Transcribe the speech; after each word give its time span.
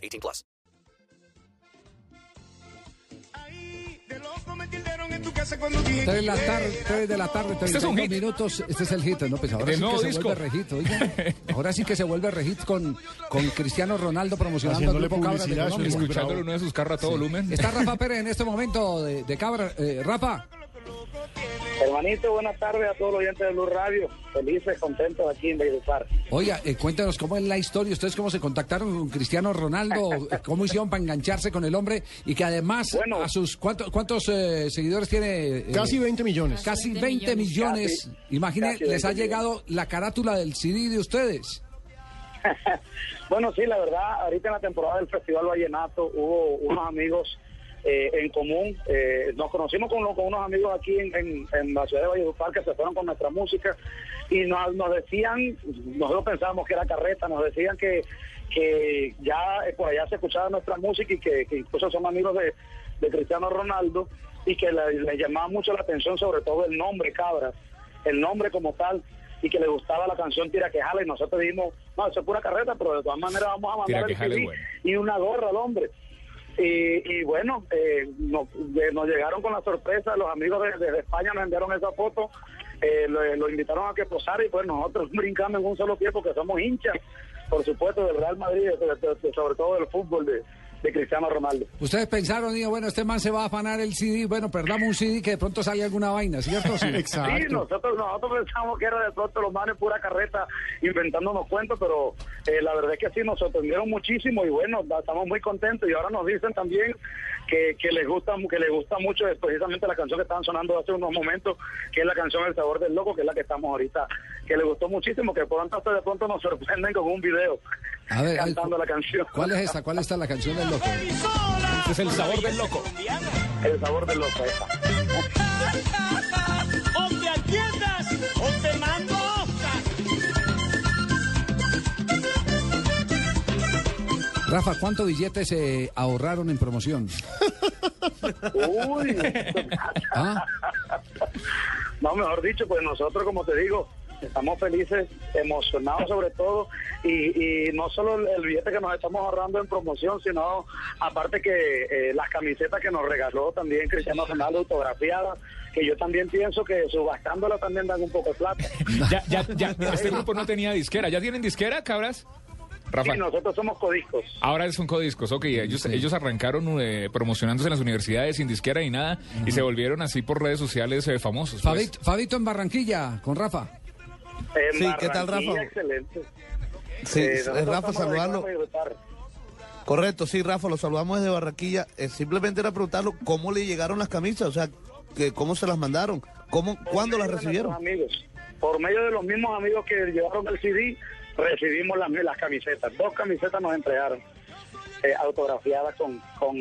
18 0.00 0.20
plus. 0.20 0.44
Tres 6.04 6.06
de 6.06 6.22
la 6.22 6.34
tarde, 6.36 6.82
3 6.86 7.08
de 7.08 7.16
la 7.16 7.28
tarde, 7.28 7.52
Este 7.62 7.78
es 7.78 7.84
un 7.84 7.94
32 7.94 8.02
hit. 8.02 8.10
minutos. 8.10 8.64
Este 8.68 8.82
es 8.84 8.92
el 8.92 9.02
hit, 9.02 9.22
¿no? 9.22 9.36
Pues 9.36 9.52
ahora 9.52 9.66
sí 9.72 9.74
que 9.84 9.86
se 9.86 10.22
vuelve 10.22 10.34
rehit, 10.34 10.72
oiga. 10.72 11.12
Ahora 11.54 11.72
sí 11.72 11.84
que 11.84 11.96
se 11.96 12.04
vuelve 12.04 12.30
rehit 12.30 12.64
con, 12.64 12.96
con 13.28 13.46
Cristiano 13.50 13.96
Ronaldo 13.96 14.36
promocionando 14.36 14.92
grupo 14.94 15.20
Cabra 15.20 15.46
de 15.46 16.42
uno 16.42 16.58
sus 16.58 16.72
carros 16.72 16.98
a 16.98 17.00
todo 17.00 17.10
volumen. 17.12 17.52
Está 17.52 17.70
Rafa 17.72 17.96
Pérez 17.96 18.18
en 18.20 18.28
este 18.28 18.44
momento 18.44 19.02
de, 19.04 19.22
de 19.24 19.36
Cabra. 19.36 19.72
Eh, 19.78 20.02
Rafa, 20.04 20.46
Hermanito, 21.82 22.32
buenas 22.32 22.58
tardes 22.58 22.90
a 22.90 22.94
todos 22.94 23.12
los 23.12 23.20
oyentes 23.20 23.46
de 23.46 23.52
Blue 23.54 23.66
Radio. 23.66 24.08
Felices, 24.34 24.78
contentos 24.78 25.26
aquí 25.34 25.50
en 25.50 25.58
Valledupar. 25.58 26.06
oiga, 26.30 26.60
eh, 26.64 26.76
cuéntenos 26.76 27.16
cómo 27.16 27.36
es 27.38 27.42
la 27.44 27.56
historia. 27.56 27.92
¿Ustedes 27.94 28.14
cómo 28.14 28.28
se 28.30 28.38
contactaron 28.38 28.94
con 28.98 29.08
Cristiano 29.08 29.52
Ronaldo? 29.54 30.28
¿Cómo 30.44 30.66
hicieron 30.66 30.90
para 30.90 31.02
engancharse 31.02 31.50
con 31.50 31.64
el 31.64 31.74
hombre? 31.74 32.02
Y 32.26 32.34
que 32.34 32.44
además, 32.44 32.88
Bueno. 32.94 33.22
a 33.22 33.28
sus 33.28 33.56
¿cuántos, 33.56 33.90
cuántos 33.90 34.28
eh, 34.28 34.68
seguidores 34.70 35.08
tiene? 35.08 35.58
eh, 35.58 35.66
Casi 35.72 35.98
20 35.98 36.22
millones. 36.22 36.62
Casi 36.62 36.92
20 36.92 37.34
millones. 37.34 38.10
Casi 38.30 38.84
les 38.84 39.04
ha 39.04 39.08
20 39.08 39.22
llegado 39.22 39.62
la 39.68 39.86
carátula 39.86 40.36
del 40.36 40.54
CD 40.54 40.88
de 40.90 40.98
ustedes. 40.98 41.62
Bueno, 43.30 43.52
sí, 43.52 43.64
la 43.64 43.78
verdad, 43.78 44.22
ahorita 44.24 44.48
en 44.48 44.54
la 44.54 44.58
temporada 44.60 44.96
del 44.96 45.06
Festival 45.06 45.46
Vallenato 45.46 46.10
hubo 46.14 46.56
unos 46.56 46.88
amigos 46.88 47.38
eh, 47.84 48.10
en 48.12 48.28
común. 48.30 48.76
Eh, 48.86 49.32
nos 49.36 49.50
conocimos 49.50 49.90
con, 49.90 50.02
con 50.14 50.26
unos 50.26 50.44
amigos 50.44 50.78
aquí 50.78 50.98
en, 50.98 51.14
en- 51.14 51.46
en 51.52 51.74
la 51.74 51.86
ciudad 51.86 52.02
de 52.02 52.08
Valledupar 52.08 52.52
que 52.52 52.62
se 52.62 52.74
fueron 52.74 52.94
con 52.94 53.06
nuestra 53.06 53.30
música 53.30 53.76
y 54.28 54.40
nos, 54.46 54.74
nos 54.74 54.94
decían, 54.94 55.56
nosotros 55.96 56.24
pensábamos 56.24 56.66
que 56.66 56.74
era 56.74 56.84
carreta, 56.86 57.26
nos 57.28 57.42
decían 57.44 57.76
que, 57.76 58.02
que 58.54 59.14
ya 59.20 59.58
eh, 59.66 59.72
por 59.72 59.88
allá 59.90 60.06
se 60.08 60.16
escuchaba 60.16 60.48
nuestra 60.50 60.76
música 60.76 61.12
y 61.14 61.18
que, 61.18 61.46
que 61.46 61.58
incluso 61.58 61.90
son 61.90 62.06
amigos 62.06 62.34
de, 62.36 62.52
de 63.00 63.10
Cristiano 63.10 63.48
Ronaldo 63.50 64.08
y 64.46 64.56
que 64.56 64.70
le, 64.72 65.00
le 65.00 65.16
llamaba 65.16 65.48
mucho 65.48 65.72
la 65.72 65.80
atención 65.80 66.16
sobre 66.18 66.42
todo 66.42 66.64
el 66.66 66.76
nombre 66.76 67.12
Cabras, 67.12 67.54
el 68.04 68.20
nombre 68.20 68.50
como 68.50 68.72
tal 68.74 69.02
y 69.42 69.48
que 69.48 69.58
le 69.58 69.68
gustaba 69.68 70.06
la 70.06 70.14
canción 70.16 70.50
Tira 70.50 70.70
que 70.70 70.80
jala 70.82 71.02
y 71.02 71.06
nosotros 71.06 71.40
dijimos, 71.40 71.72
no, 71.96 72.06
eso 72.08 72.20
es 72.20 72.26
pura 72.26 72.40
carreta, 72.40 72.74
pero 72.74 72.96
de 72.96 73.02
todas 73.02 73.18
maneras 73.18 73.48
vamos 73.58 73.72
a 73.74 73.76
mandar 73.78 74.10
el 74.10 74.16
CD 74.16 74.44
bueno. 74.44 74.62
y 74.84 74.96
una 74.96 75.16
gorra 75.18 75.48
al 75.48 75.56
hombre. 75.56 75.90
Y, 76.58 77.02
y 77.20 77.24
bueno, 77.24 77.64
eh, 77.70 78.08
nos, 78.18 78.48
de- 78.54 78.92
nos 78.92 79.06
llegaron 79.06 79.40
con 79.40 79.52
la 79.52 79.62
sorpresa, 79.62 80.16
los 80.16 80.28
amigos 80.30 80.62
de, 80.78 80.98
España 80.98 81.32
nos 81.34 81.44
enviaron 81.44 81.72
esa 81.72 81.90
foto, 81.92 82.30
eh, 82.82 83.06
lo, 83.08 83.22
lo 83.36 83.48
invitaron 83.48 83.88
a 83.88 83.94
que 83.94 84.04
posara 84.04 84.44
y 84.44 84.48
pues 84.48 84.66
nosotros 84.66 85.10
brincamos 85.12 85.60
en 85.60 85.66
un 85.66 85.76
solo 85.76 85.96
pie 85.96 86.10
porque 86.12 86.34
somos 86.34 86.60
hinchas, 86.60 86.96
por 87.48 87.64
supuesto, 87.64 88.04
del 88.06 88.16
Real 88.16 88.36
Madrid, 88.36 88.68
de- 88.70 89.32
sobre 89.32 89.54
todo 89.54 89.74
del 89.76 89.86
fútbol 89.88 90.26
de, 90.26 90.42
de 90.82 90.92
Cristiano 90.92 91.28
Ronaldo. 91.28 91.66
Ustedes 91.80 92.06
pensaron, 92.06 92.54
digo, 92.54 92.70
bueno, 92.70 92.88
este 92.88 93.04
man 93.04 93.20
se 93.20 93.30
va 93.30 93.42
a 93.42 93.46
afanar 93.46 93.80
el 93.80 93.94
CD, 93.94 94.26
bueno, 94.26 94.50
perdamos 94.50 94.88
un 94.88 94.94
CD 94.94 95.20
que 95.22 95.32
de 95.32 95.38
pronto 95.38 95.62
salga 95.62 95.84
alguna 95.84 96.10
vaina, 96.10 96.40
¿cierto? 96.42 96.76
Sí. 96.78 96.86
Sí, 96.90 96.96
Exacto. 96.96 97.48
nosotros, 97.50 97.96
nosotros 97.96 98.32
pensamos 98.44 98.78
que 98.78 98.86
era 98.86 99.04
de 99.04 99.12
pronto 99.12 99.40
los 99.40 99.52
manes 99.52 99.76
pura 99.76 100.00
carreta 100.00 100.46
inventándonos 100.82 101.46
cuentos, 101.48 101.78
pero 101.78 102.14
eh, 102.46 102.62
la 102.62 102.74
verdad 102.74 102.94
es 102.94 102.98
que 102.98 103.10
sí, 103.10 103.20
nos 103.24 103.38
sorprendieron 103.38 103.88
muchísimo 103.88 104.44
y 104.44 104.50
bueno, 104.50 104.80
estamos 104.98 105.26
muy 105.26 105.40
contentos 105.40 105.88
y 105.88 105.92
ahora 105.92 106.10
nos 106.10 106.26
dicen 106.26 106.52
también 106.52 106.94
que, 107.48 107.76
que 107.78 107.90
les 107.90 108.06
gusta 108.06 108.34
que 108.48 108.58
les 108.58 108.70
gusta 108.70 108.96
mucho 109.00 109.24
precisamente 109.40 109.86
la 109.86 109.96
canción 109.96 110.18
que 110.18 110.22
estaban 110.22 110.44
sonando 110.44 110.78
hace 110.78 110.92
unos 110.92 111.12
momentos, 111.12 111.56
que 111.92 112.00
es 112.00 112.06
la 112.06 112.14
canción 112.14 112.44
El 112.46 112.54
Sabor 112.54 112.78
del 112.78 112.94
Loco, 112.94 113.14
que 113.14 113.22
es 113.22 113.26
la 113.26 113.34
que 113.34 113.40
estamos 113.40 113.68
ahorita, 113.70 114.06
que 114.46 114.56
les 114.56 114.64
gustó 114.64 114.88
muchísimo, 114.88 115.34
que 115.34 115.44
pronto 115.46 115.76
hasta 115.76 115.92
de 115.92 116.02
pronto 116.02 116.28
nos 116.28 116.40
sorprenden 116.40 116.92
con 116.92 117.04
un 117.04 117.20
video 117.20 117.58
A 118.08 118.22
ver, 118.22 118.36
cantando 118.36 118.78
la 118.78 118.86
canción. 118.86 119.26
¿Cuál 119.34 119.52
es 119.52 119.58
esta? 119.58 119.82
¿Cuál 119.82 119.98
está 119.98 120.16
la 120.16 120.28
canción 120.28 120.56
del 120.56 120.69
loco? 120.70 120.84
Este 121.80 121.92
es 121.92 121.98
el 121.98 122.10
sabor 122.10 122.40
del 122.40 122.56
loco. 122.56 122.84
El 123.64 123.80
Sabor 123.80 124.06
del 124.06 124.18
Loco, 124.18 124.44
esa. 124.44 124.64
o 126.96 127.08
te 127.08 127.28
atiendas 127.28 128.06
o 128.36 128.62
te 128.62 128.78
mando 128.78 129.14
Rafa, 134.48 134.74
¿cuántos 134.80 135.06
billetes 135.06 135.48
se 135.48 135.92
ahorraron 135.94 136.48
en 136.50 136.58
promoción? 136.58 137.08
Uy, 138.88 139.16
¿Ah? 140.14 140.44
No, 142.00 142.16
mejor 142.16 142.40
dicho, 142.42 142.66
pues 142.66 142.82
nosotros, 142.82 143.24
como 143.24 143.44
te 143.44 143.54
digo, 143.56 143.88
estamos 144.26 144.58
felices, 144.58 145.08
emocionados 145.34 146.08
sobre 146.08 146.30
todo, 146.30 146.68
y, 147.02 147.68
y 147.68 147.72
no 147.72 147.88
solo 147.88 148.16
el, 148.16 148.42
billete 148.42 148.72
que 148.72 148.80
nos 148.80 148.94
estamos 148.94 149.20
ahorrando 149.20 149.60
en 149.60 149.66
promoción, 149.66 150.20
sino 150.20 150.66
aparte 150.98 151.40
que 151.40 151.84
eh, 151.84 152.14
las 152.14 152.28
camisetas 152.30 152.80
que 152.80 152.90
nos 152.90 153.08
regaló 153.08 153.52
también 153.52 153.88
Cristiano 153.88 154.26
Ronaldo 154.26 154.60
autografiadas, 154.60 155.38
que 155.72 155.86
yo 155.86 155.96
también 155.96 156.28
pienso 156.28 156.64
que 156.64 156.88
subastándola 156.88 157.58
también 157.58 157.86
dan 157.86 158.02
un 158.02 158.10
poco 158.10 158.30
de 158.30 158.34
plata. 158.36 158.64
Ya, 159.10 159.22
ya, 159.28 159.46
ya. 159.56 159.70
Este 159.92 160.10
grupo 160.10 160.34
no 160.34 160.44
tenía 160.44 160.72
disquera. 160.72 161.08
¿Ya 161.08 161.20
tienen 161.20 161.42
disquera, 161.42 161.82
cabras? 161.82 162.26
Rafa. 162.90 163.14
Y 163.14 163.18
nosotros 163.18 163.54
somos 163.54 163.78
codiscos. 163.78 164.24
Ahora 164.40 164.70
son 164.72 164.86
codiscos, 164.86 165.30
ok. 165.32 165.44
Ellos, 165.44 165.84
ellos 165.86 166.12
arrancaron 166.12 166.80
eh, 166.80 167.08
promocionándose 167.12 167.68
en 167.68 167.70
las 167.70 167.80
universidades 167.80 168.36
sin 168.36 168.48
disquera 168.48 168.80
ni 168.80 168.90
nada 168.90 169.18
y 169.46 169.52
se 169.52 169.62
volvieron 169.62 170.02
así 170.02 170.22
por 170.22 170.42
redes 170.42 170.58
sociales 170.58 171.06
eh, 171.08 171.18
famosos. 171.18 171.62
pues. 171.62 171.62
Fabito, 171.62 172.00
Fabito 172.02 172.36
en 172.36 172.44
Barranquilla, 172.44 173.20
con 173.22 173.36
Rafa. 173.36 173.79
En 174.54 174.78
Sí, 174.78 174.86
¿qué 174.98 175.08
tal, 175.08 175.26
Rafa? 175.28 175.62
Excelente. 175.62 176.22
Sí, 177.04 177.20
Eh, 177.20 177.34
nosotros 177.46 177.66
Rafa, 177.66 177.92
saludarlo. 177.92 178.44
Correcto, 179.84 180.26
sí, 180.26 180.42
Rafa, 180.42 180.68
lo 180.68 180.76
saludamos 180.76 181.18
desde 181.20 181.32
Barranquilla. 181.32 181.86
Eh, 181.96 182.08
simplemente 182.08 182.60
era 182.60 182.70
preguntarlo 182.70 183.14
cómo 183.24 183.50
le 183.52 183.66
llegaron 183.66 183.98
las 183.98 184.08
camisas, 184.08 184.48
o 184.48 184.52
sea, 184.52 184.68
que 185.16 185.32
cómo 185.32 185.56
se 185.56 185.66
las 185.66 185.78
mandaron, 185.78 186.22
cómo, 186.50 186.76
Por 186.76 186.84
cuándo 186.92 187.18
las 187.18 187.28
recibieron. 187.30 187.72
amigos. 187.72 188.24
Por 188.60 188.78
medio 188.78 189.02
de 189.04 189.10
los 189.10 189.24
mismos 189.24 189.56
amigos 189.58 189.84
que 189.86 189.94
llevaron 190.12 190.46
el 190.46 190.60
CD, 190.60 190.96
recibimos 191.36 191.96
las, 191.98 192.10
las 192.10 192.36
camisetas. 192.36 192.94
Dos 192.96 193.12
camisetas 193.14 193.60
nos 193.60 193.74
entregaron, 193.74 194.20
eh, 195.02 195.14
autografiadas 195.18 195.94
con, 195.96 196.20
con, 196.38 196.56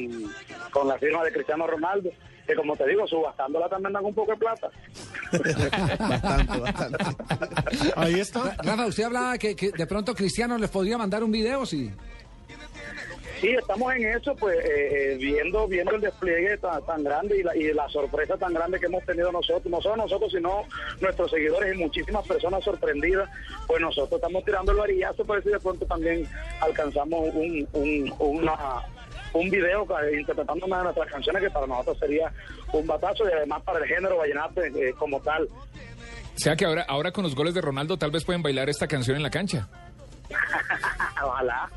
con 0.71 0.87
la 0.87 0.97
firma 0.97 1.23
de 1.25 1.31
Cristiano 1.33 1.67
Ronaldo, 1.67 2.09
que 2.47 2.55
como 2.55 2.75
te 2.77 2.87
digo, 2.87 3.05
subastándola 3.05 3.67
también 3.67 3.93
dan 3.93 4.05
un 4.05 4.15
poco 4.15 4.31
de 4.31 4.37
plata. 4.37 4.69
Bastante, 5.31 6.59
bastante. 6.59 7.03
Ahí 7.95 8.19
está. 8.19 8.55
Rafa, 8.63 8.85
usted 8.87 9.03
hablaba 9.03 9.37
que, 9.37 9.55
que 9.55 9.71
de 9.71 9.87
pronto 9.87 10.13
Cristiano 10.15 10.57
les 10.57 10.69
podría 10.69 10.97
mandar 10.97 11.23
un 11.23 11.31
video, 11.31 11.65
sí. 11.65 11.91
Sí, 13.39 13.47
estamos 13.47 13.93
en 13.93 14.05
eso, 14.05 14.35
pues 14.35 14.57
eh, 14.65 15.13
eh, 15.13 15.17
viendo 15.17 15.65
viendo 15.65 15.95
el 15.95 16.01
despliegue 16.01 16.57
tan, 16.57 16.85
tan 16.85 17.03
grande 17.05 17.37
y 17.37 17.43
la, 17.43 17.55
y 17.55 17.71
la 17.73 17.87
sorpresa 17.87 18.35
tan 18.35 18.53
grande 18.53 18.79
que 18.81 18.87
hemos 18.87 19.05
tenido 19.05 19.31
nosotros, 19.31 19.65
no 19.65 19.79
solo 19.79 19.95
nosotros, 19.95 20.29
sino 20.29 20.63
nuestros 20.99 21.31
seguidores 21.31 21.73
y 21.73 21.77
muchísimas 21.77 22.27
personas 22.27 22.63
sorprendidas, 22.65 23.29
pues 23.65 23.79
nosotros 23.79 24.19
estamos 24.19 24.43
tirando 24.43 24.73
el 24.73 24.79
varillazo 24.79 25.23
para 25.23 25.39
ver 25.39 25.43
si 25.45 25.49
de 25.51 25.59
pronto 25.59 25.85
también 25.85 26.27
alcanzamos 26.59 27.33
un, 27.33 27.65
un, 27.71 28.13
una, 28.19 28.55
un 29.33 29.49
video 29.49 29.87
eh, 30.01 30.19
interpretando 30.19 30.65
una 30.65 30.77
de 30.77 30.83
nuestras 30.85 31.07
canciones 31.09 31.43
que 31.43 31.49
para 31.49 31.67
nosotros 31.67 31.97
sería 31.99 32.31
un 32.73 32.87
batazo 32.87 33.27
y 33.27 33.31
además 33.31 33.61
para 33.63 33.79
el 33.79 33.85
género 33.85 34.17
vallenato 34.17 34.61
eh, 34.63 34.93
como 34.97 35.19
tal. 35.21 35.43
O 35.43 36.41
sea 36.41 36.55
que 36.55 36.65
ahora, 36.65 36.85
ahora 36.87 37.11
con 37.11 37.23
los 37.23 37.35
goles 37.35 37.53
de 37.53 37.61
Ronaldo 37.61 37.97
tal 37.97 38.11
vez 38.11 38.23
pueden 38.23 38.41
bailar 38.41 38.69
esta 38.69 38.87
canción 38.87 39.17
en 39.17 39.23
la 39.23 39.29
cancha. 39.29 39.67
Ojalá. 41.23 41.69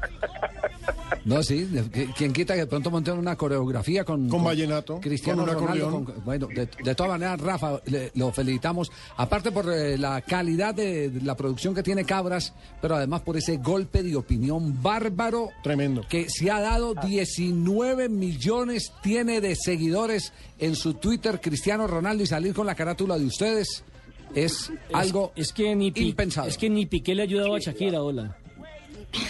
No, 1.24 1.42
sí, 1.42 1.68
quien 2.16 2.32
quita 2.32 2.54
que 2.54 2.60
de 2.60 2.66
pronto 2.66 2.90
monten 2.90 3.18
una 3.18 3.36
coreografía 3.36 4.04
con... 4.04 4.28
Con 4.28 4.42
vallenato, 4.44 5.00
Cristiano 5.00 5.44
con 5.44 5.54
un 5.54 5.60
Ronaldo. 5.62 5.90
con- 5.90 6.24
bueno, 6.24 6.46
de, 6.48 6.68
de 6.82 6.94
todas 6.94 7.10
maneras, 7.12 7.40
Rafa, 7.40 7.80
le- 7.86 8.10
lo 8.14 8.32
felicitamos. 8.32 8.90
Aparte 9.16 9.52
por 9.52 9.70
eh, 9.72 9.96
la 9.98 10.20
calidad 10.22 10.74
de, 10.74 11.10
de 11.10 11.20
la 11.22 11.36
producción 11.36 11.74
que 11.74 11.82
tiene 11.82 12.04
Cabras, 12.04 12.52
pero 12.80 12.96
además 12.96 13.22
por 13.22 13.36
ese 13.36 13.56
golpe 13.58 14.02
de 14.02 14.16
opinión 14.16 14.82
bárbaro. 14.82 15.48
Tremendo. 15.62 16.02
Que 16.08 16.28
se 16.28 16.50
ha 16.50 16.60
dado 16.60 16.94
19 16.94 18.08
millones, 18.08 18.92
tiene 19.02 19.40
de 19.40 19.54
seguidores 19.56 20.32
en 20.58 20.74
su 20.76 20.94
Twitter 20.94 21.40
Cristiano 21.40 21.86
Ronaldo 21.86 22.22
y 22.22 22.26
salir 22.26 22.54
con 22.54 22.66
la 22.66 22.74
carátula 22.74 23.18
de 23.18 23.24
ustedes 23.26 23.84
es, 24.34 24.72
algo 24.92 25.32
es 25.36 25.52
que 25.52 25.74
ni 25.76 25.92
impensado. 25.94 26.48
Es 26.48 26.56
que 26.56 26.70
ni 26.70 26.86
Piqué 26.86 27.14
le 27.14 27.22
ayudaba 27.22 27.56
a 27.56 27.60
Shakira, 27.60 28.02
hola. 28.02 28.36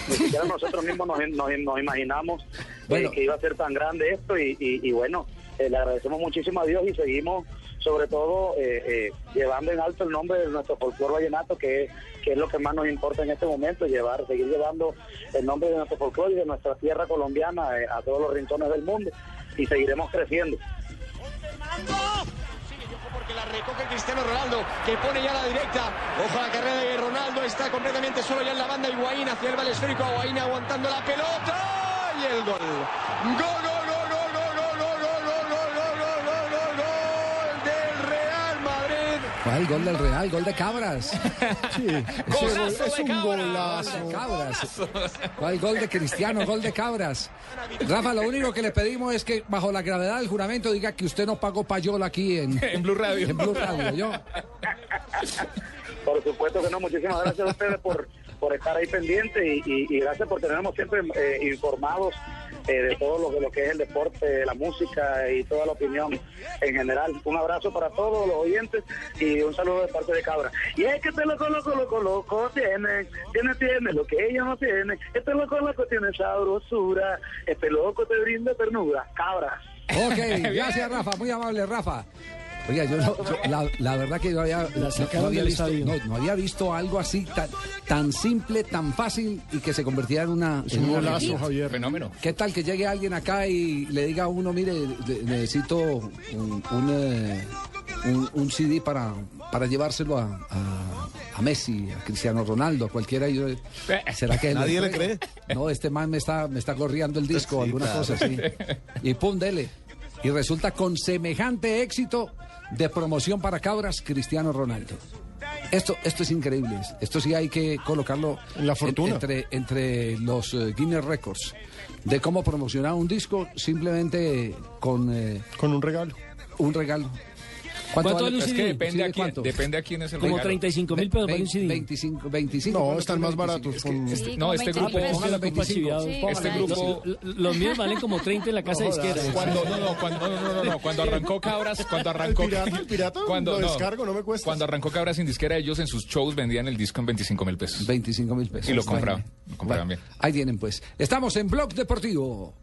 Ni 0.09 0.15
siquiera 0.17 0.45
nosotros 0.45 0.85
mismos 0.85 1.07
nos, 1.09 1.19
nos, 1.31 1.51
nos 1.59 1.79
imaginamos 1.79 2.43
eh, 2.43 2.47
Bueno. 2.89 3.11
que 3.11 3.25
iba 3.25 3.35
a 3.35 3.39
ser 3.41 3.55
tan 3.57 3.73
grande 3.75 4.11
esto 4.11 4.39
y, 4.39 4.57
y- 4.61 4.81
y 4.89 4.93
bueno, 4.93 5.27
eh, 5.59 5.69
le 5.69 5.77
agradecemos 5.77 6.21
muchísimo 6.21 6.61
a 6.61 6.67
Dios 6.67 6.83
y 6.87 6.95
seguimos 6.95 7.45
sobre 7.79 8.07
todo 8.07 8.55
eh, 8.59 8.83
eh, 8.87 9.11
llevando 9.35 9.73
en 9.73 9.81
alto 9.81 10.05
el 10.05 10.11
nombre 10.11 10.39
de 10.39 10.47
nuestro 10.49 10.77
folclore 10.77 11.15
vallenato, 11.15 11.59
que, 11.59 11.85
es- 11.85 11.91
que 12.23 12.33
es 12.33 12.39
lo 12.39 12.47
que 12.49 12.59
más 12.61 12.75
nos 12.75 12.87
importa 12.89 13.25
en 13.25 13.31
este 13.33 13.45
momento, 13.47 13.87
llevar, 13.87 14.25
seguir 14.29 14.47
llevando 14.47 14.95
el 15.35 15.45
nombre 15.45 15.69
de 15.71 15.77
nuestro 15.79 15.97
folclore 15.97 16.33
y 16.33 16.37
de 16.37 16.45
nuestra 16.47 16.77
tierra 16.77 17.07
colombiana 17.07 17.77
eh, 17.81 17.87
a 17.93 18.01
todos 18.03 18.21
los 18.21 18.33
rincones 18.35 18.69
del 18.71 18.83
mundo 18.83 19.11
y 19.57 19.67
seguiremos 19.67 20.11
creciendo. 20.13 20.57
Porque 23.13 23.35
la 23.35 23.45
recoge 23.45 23.85
Cristiano 23.91 24.23
Ronaldo, 24.25 24.59
que 24.87 24.97
pone 24.97 25.23
ya 25.23 25.33
la 25.33 25.45
directa. 25.47 25.93
Ojo 26.25 26.39
a 26.39 26.43
la 26.47 26.53
carrera 26.53 26.77
de 26.83 26.92
está 27.45 27.71
completamente 27.71 28.23
solo 28.23 28.43
ya 28.43 28.53
en 28.53 28.59
la 28.59 28.67
banda 28.67 28.89
Higuaín 28.89 29.29
hacia 29.29 29.51
el 29.51 29.57
vale 29.57 29.71
esférico. 29.73 30.05
Higuaín 30.13 30.39
aguantando 30.39 30.89
la 30.91 31.05
pelota 31.05 32.13
y 32.21 32.25
el 32.27 32.45
gol. 32.45 32.59
Gol, 32.59 33.35
gol, 33.35 33.83
gol, 33.89 34.09
gol, 34.11 34.31
gol, 34.35 34.57
gol, 34.59 34.97
gol, 34.99 35.25
gol, 35.27 35.27
gol, 35.27 35.47
gol, 35.49 35.97
gol, 35.99 36.27
gol, 36.27 36.51
gol, 36.51 36.77
gol 36.77 37.65
del 37.65 38.09
Real 38.09 38.61
Madrid. 38.61 39.21
¿Cuál 39.45 39.67
gol 39.67 39.85
del 39.85 39.99
Real? 39.99 40.31
Gol 40.31 40.45
de 40.45 40.55
Cabras. 40.55 41.21
Sí, 41.77 41.87
es 41.89 42.99
un 42.99 43.23
golazo. 43.23 44.09
Cabras. 44.11 44.81
¿Cuál 45.39 45.59
gol 45.59 45.81
de 45.81 45.89
Cristiano? 45.89 46.45
Gol 46.47 46.63
de 46.63 46.73
Cabras. 46.73 47.31
Rafa, 47.89 48.15
lo 48.15 48.23
único 48.23 48.53
que 48.53 48.63
le 48.63 48.71
pedimos 48.71 49.15
es 49.15 49.25
que 49.25 49.43
bajo 49.49 49.73
la 49.73 49.83
gravedad 49.83 50.19
del 50.19 50.29
juramento 50.29 50.71
diga 50.73 50.93
que 50.93 51.05
usted 51.07 51.27
no 51.27 51.41
pagó 51.41 51.65
payola 51.65 52.07
aquí 52.07 52.39
en, 52.39 52.59
En 52.63 52.83
Blue 52.83 52.95
Radio. 52.95 53.29
en 53.29 53.37
Blue 53.37 53.55
Radio. 53.55 53.91
Yo, 53.95 54.13
Por 56.05 56.23
supuesto 56.23 56.63
que 56.63 56.71
no, 56.71 56.81
muchísimas 56.81 57.21
gracias 57.23 57.47
a 57.47 57.51
ustedes 57.51 57.79
por, 57.79 58.09
por 58.41 58.55
estar 58.55 58.77
ahí 58.77 58.87
pendientes 58.87 59.43
y, 59.45 59.63
y- 59.65 59.87
y 59.89 60.01
gracias 60.01 60.29
por 60.29 60.41
tenernos 60.41 60.75
siempre 60.75 61.01
eh, 61.15 61.39
informados 61.53 62.15
eh, 62.67 62.73
de 62.73 62.97
todo 62.97 63.19
lo, 63.19 63.35
que- 63.35 63.41
lo 63.41 63.51
que 63.53 63.65
es 63.67 63.71
el 63.71 63.79
deporte, 63.79 64.45
la 64.45 64.55
música 64.55 65.31
y 65.31 65.45
toda 65.45 65.67
la 65.67 65.73
opinión 65.73 66.19
en 66.61 66.75
general. 66.75 67.13
Un 67.25 67.37
abrazo 67.37 67.73
para 67.73 67.91
todos 67.91 68.27
los 68.27 68.37
oyentes 68.37 68.83
y 69.21 69.41
un 69.43 69.55
saludo 69.55 69.83
de 69.83 69.89
parte 69.93 70.13
de 70.13 70.23
Cabra. 70.23 70.51
Y 70.77 70.85
es 70.85 71.01
que 71.01 71.11
este 71.11 71.25
loco, 71.25 71.49
loco, 71.49 71.71
loco, 71.75 72.01
loco 72.01 72.51
tiene, 72.53 73.07
tiene, 73.33 73.55
tiene 73.57 73.93
lo 73.93 74.05
que 74.05 74.17
ella 74.29 74.43
no 74.45 74.57
tiene. 74.57 74.99
Este 75.15 75.33
loco, 75.35 75.59
loco 75.61 75.87
tiene 75.87 76.13
sabrosura. 76.17 77.21
Este 77.47 77.71
loco 77.71 78.05
te 78.07 78.19
brinda 78.21 78.55
ternura. 78.55 79.09
Cabra. 79.15 79.61
ok, 79.89 80.17
gracias 80.53 80.91
Rafa, 80.91 81.17
muy 81.17 81.31
amable 81.31 81.65
Rafa. 81.67 82.05
Oiga, 82.69 82.85
yo, 82.85 82.97
no- 82.97 83.17
yo- 83.25 83.37
la, 83.51 83.67
la 83.81 83.97
verdad 83.97 84.21
que 84.21 84.31
yo 84.33 84.41
había, 84.41 84.69
no, 84.77 85.27
había 85.27 85.43
visto, 85.45 85.67
estadio. 85.67 85.85
no, 85.87 85.97
no 86.07 86.17
había 86.17 86.35
visto 86.35 86.73
algo 86.75 86.99
así 86.99 87.25
tan, 87.35 87.49
tan 87.87 88.13
simple, 88.13 88.63
tan 88.65 88.93
fácil 88.95 89.43
y 89.53 89.59
que 89.59 89.73
se 89.75 89.83
convirtiera 89.83 90.25
en 90.25 90.31
una, 90.31 90.63
Es 90.67 90.75
en 90.75 90.85
un 90.85 90.93
golazo. 90.93 91.39
Javier. 91.39 91.71
Fenómeno. 91.71 92.11
¿Qué 92.21 92.33
tal 92.33 92.53
que 92.53 92.63
llegue 92.63 92.87
alguien 92.87 93.15
acá 93.15 93.47
y 93.47 93.87
le 93.87 94.07
diga 94.07 94.25
a 94.25 94.29
uno, 94.29 94.53
mire, 94.53 94.73
necesito 95.25 95.77
un, 95.79 96.63
un, 96.71 96.91
eh, 96.91 97.45
un- 98.05 98.31
un 98.35 98.51
CD 98.51 98.81
para, 98.81 99.13
para 99.51 99.67
llevárselo 99.67 100.19
a, 100.19 100.25
a- 100.51 101.09
a 101.35 101.41
Messi, 101.43 101.89
a 101.91 102.05
Cristiano 102.05 102.45
Ronaldo, 102.45 102.85
a 102.87 102.89
cualquiera? 102.91 103.29
Yo, 103.29 103.47
¿Será 104.15 104.39
que 104.39 104.51
él 104.51 104.55
Nadie 104.55 104.81
le 104.83 104.87
entrega? 104.89 105.19
No, 105.55 105.71
este 105.71 105.89
man 105.91 106.11
me 106.11 106.19
está, 106.19 106.47
me 106.47 106.59
está 106.59 106.75
corriendo 106.75 107.19
el 107.19 107.27
disco 107.27 107.59
o 107.59 107.63
alguna 107.63 107.91
cosa 107.93 108.15
así. 108.15 108.39
Y 109.03 109.15
pum, 109.15 109.39
dele. 109.39 109.69
Y 110.25 110.31
resulta 110.31 110.71
con 110.71 110.97
semejante 110.97 111.83
éxito 111.83 112.31
de 112.71 112.89
promoción 112.89 113.41
para 113.41 113.61
cabras 113.61 114.03
Cristiano 114.03 114.53
Ronaldo. 114.53 114.95
Esto, 115.71 115.97
esto 116.05 116.23
es 116.23 116.31
increíble. 116.31 116.79
Esto 117.01 117.21
sí 117.21 117.35
hay 117.35 117.49
que 117.49 117.79
colocarlo 117.85 118.39
la 118.57 118.75
fortuna. 118.75 119.15
entre, 119.15 119.47
entre 119.51 120.19
los 120.19 120.55
eh, 120.55 120.75
Guinness 120.77 121.05
Records 121.05 121.55
de 122.05 122.21
cómo 122.21 122.43
promocionar 122.43 122.95
un 122.95 123.09
disco 123.09 123.49
simplemente 123.57 124.55
con 124.81 125.13
eh, 125.15 125.41
Con 125.57 125.73
un 125.73 125.83
regalo. 125.83 126.15
un 126.59 126.75
regalo. 126.75 127.11
¿Cuánto 127.95 128.15
vale 128.15 128.29
un 128.37 128.43
Es 128.43 128.45
CD? 128.45 128.57
que 128.57 128.65
depende 128.65 128.93
¿Sí, 128.97 129.01
a 129.03 129.07
de 129.07 129.13
quién, 129.13 129.25
cuánto? 129.25 129.43
depende 129.43 129.77
a 129.79 129.83
quién 129.83 130.03
es 130.03 130.13
el 130.13 130.19
Como 130.21 130.33
regalo. 130.37 130.49
35 130.49 130.97
mil 130.97 131.11
pesos 131.11 131.27
vale 131.27 131.41
un 131.43 131.49
CD. 131.49 131.67
25, 131.69 132.31
25. 132.31 132.79
No, 132.79 132.99
están 132.99 133.21
más 133.21 133.37
25. 133.37 133.37
baratos. 133.37 133.83
con- 133.83 134.09
Este- 134.09 134.37
no, 134.37 134.55
este 134.55 134.73
grupo, 134.73 134.99
Póngale 135.13 135.39
25. 135.39 136.01
Sí, 136.03 136.21
este 136.29 136.51
grupo, 136.51 137.03
L- 137.05 137.19
Los 137.23 137.57
míos 137.57 137.77
valen 137.79 138.01
como 138.01 138.19
30 138.21 138.49
en 138.49 138.55
la 138.55 138.63
casa 138.63 138.85
de 138.85 138.91
izquierda. 138.91 139.23
Cuando, 139.33 139.65
no, 139.65 139.77
no, 139.79 139.99
cuando, 139.99 140.29
no, 140.29 140.41
no, 140.41 140.53
no, 140.55 140.65
no, 140.65 140.79
cuando 140.79 141.03
arrancó 141.03 141.41
Cabras, 141.41 141.85
cuando 141.87 142.11
arrancó... 142.11 142.43
¿El 142.45 142.49
pirata? 142.51 142.79
¿El 142.79 142.87
pirata? 142.87 143.21
Lo 143.43 143.59
descargo, 143.59 144.07
no 144.07 144.15
me 144.15 144.23
cuesta. 144.23 144.45
Cuando 144.45 144.65
arrancó 144.65 144.91
Cabras 144.91 145.17
sin 145.17 145.27
disquera, 145.27 145.57
ellos 145.57 145.79
en 145.79 145.87
sus 145.87 146.07
shows 146.07 146.35
vendían 146.35 146.69
el 146.69 146.77
disco 146.77 147.01
en 147.01 147.07
25 147.07 147.45
mil 147.45 147.57
pesos. 147.59 147.87
25 147.87 148.35
mil 148.35 148.49
pesos. 148.49 148.71
Y 148.71 148.75
lo 148.75 148.85
compraban, 148.85 149.25
lo 149.49 149.57
compraban 149.57 149.89
bien. 149.89 150.01
Ahí 150.19 150.33
tienen 150.33 150.59
pues. 150.59 150.83
Estamos 150.99 151.37
en 151.37 151.49
Blog 151.49 151.75
Deportivo. 151.75 152.55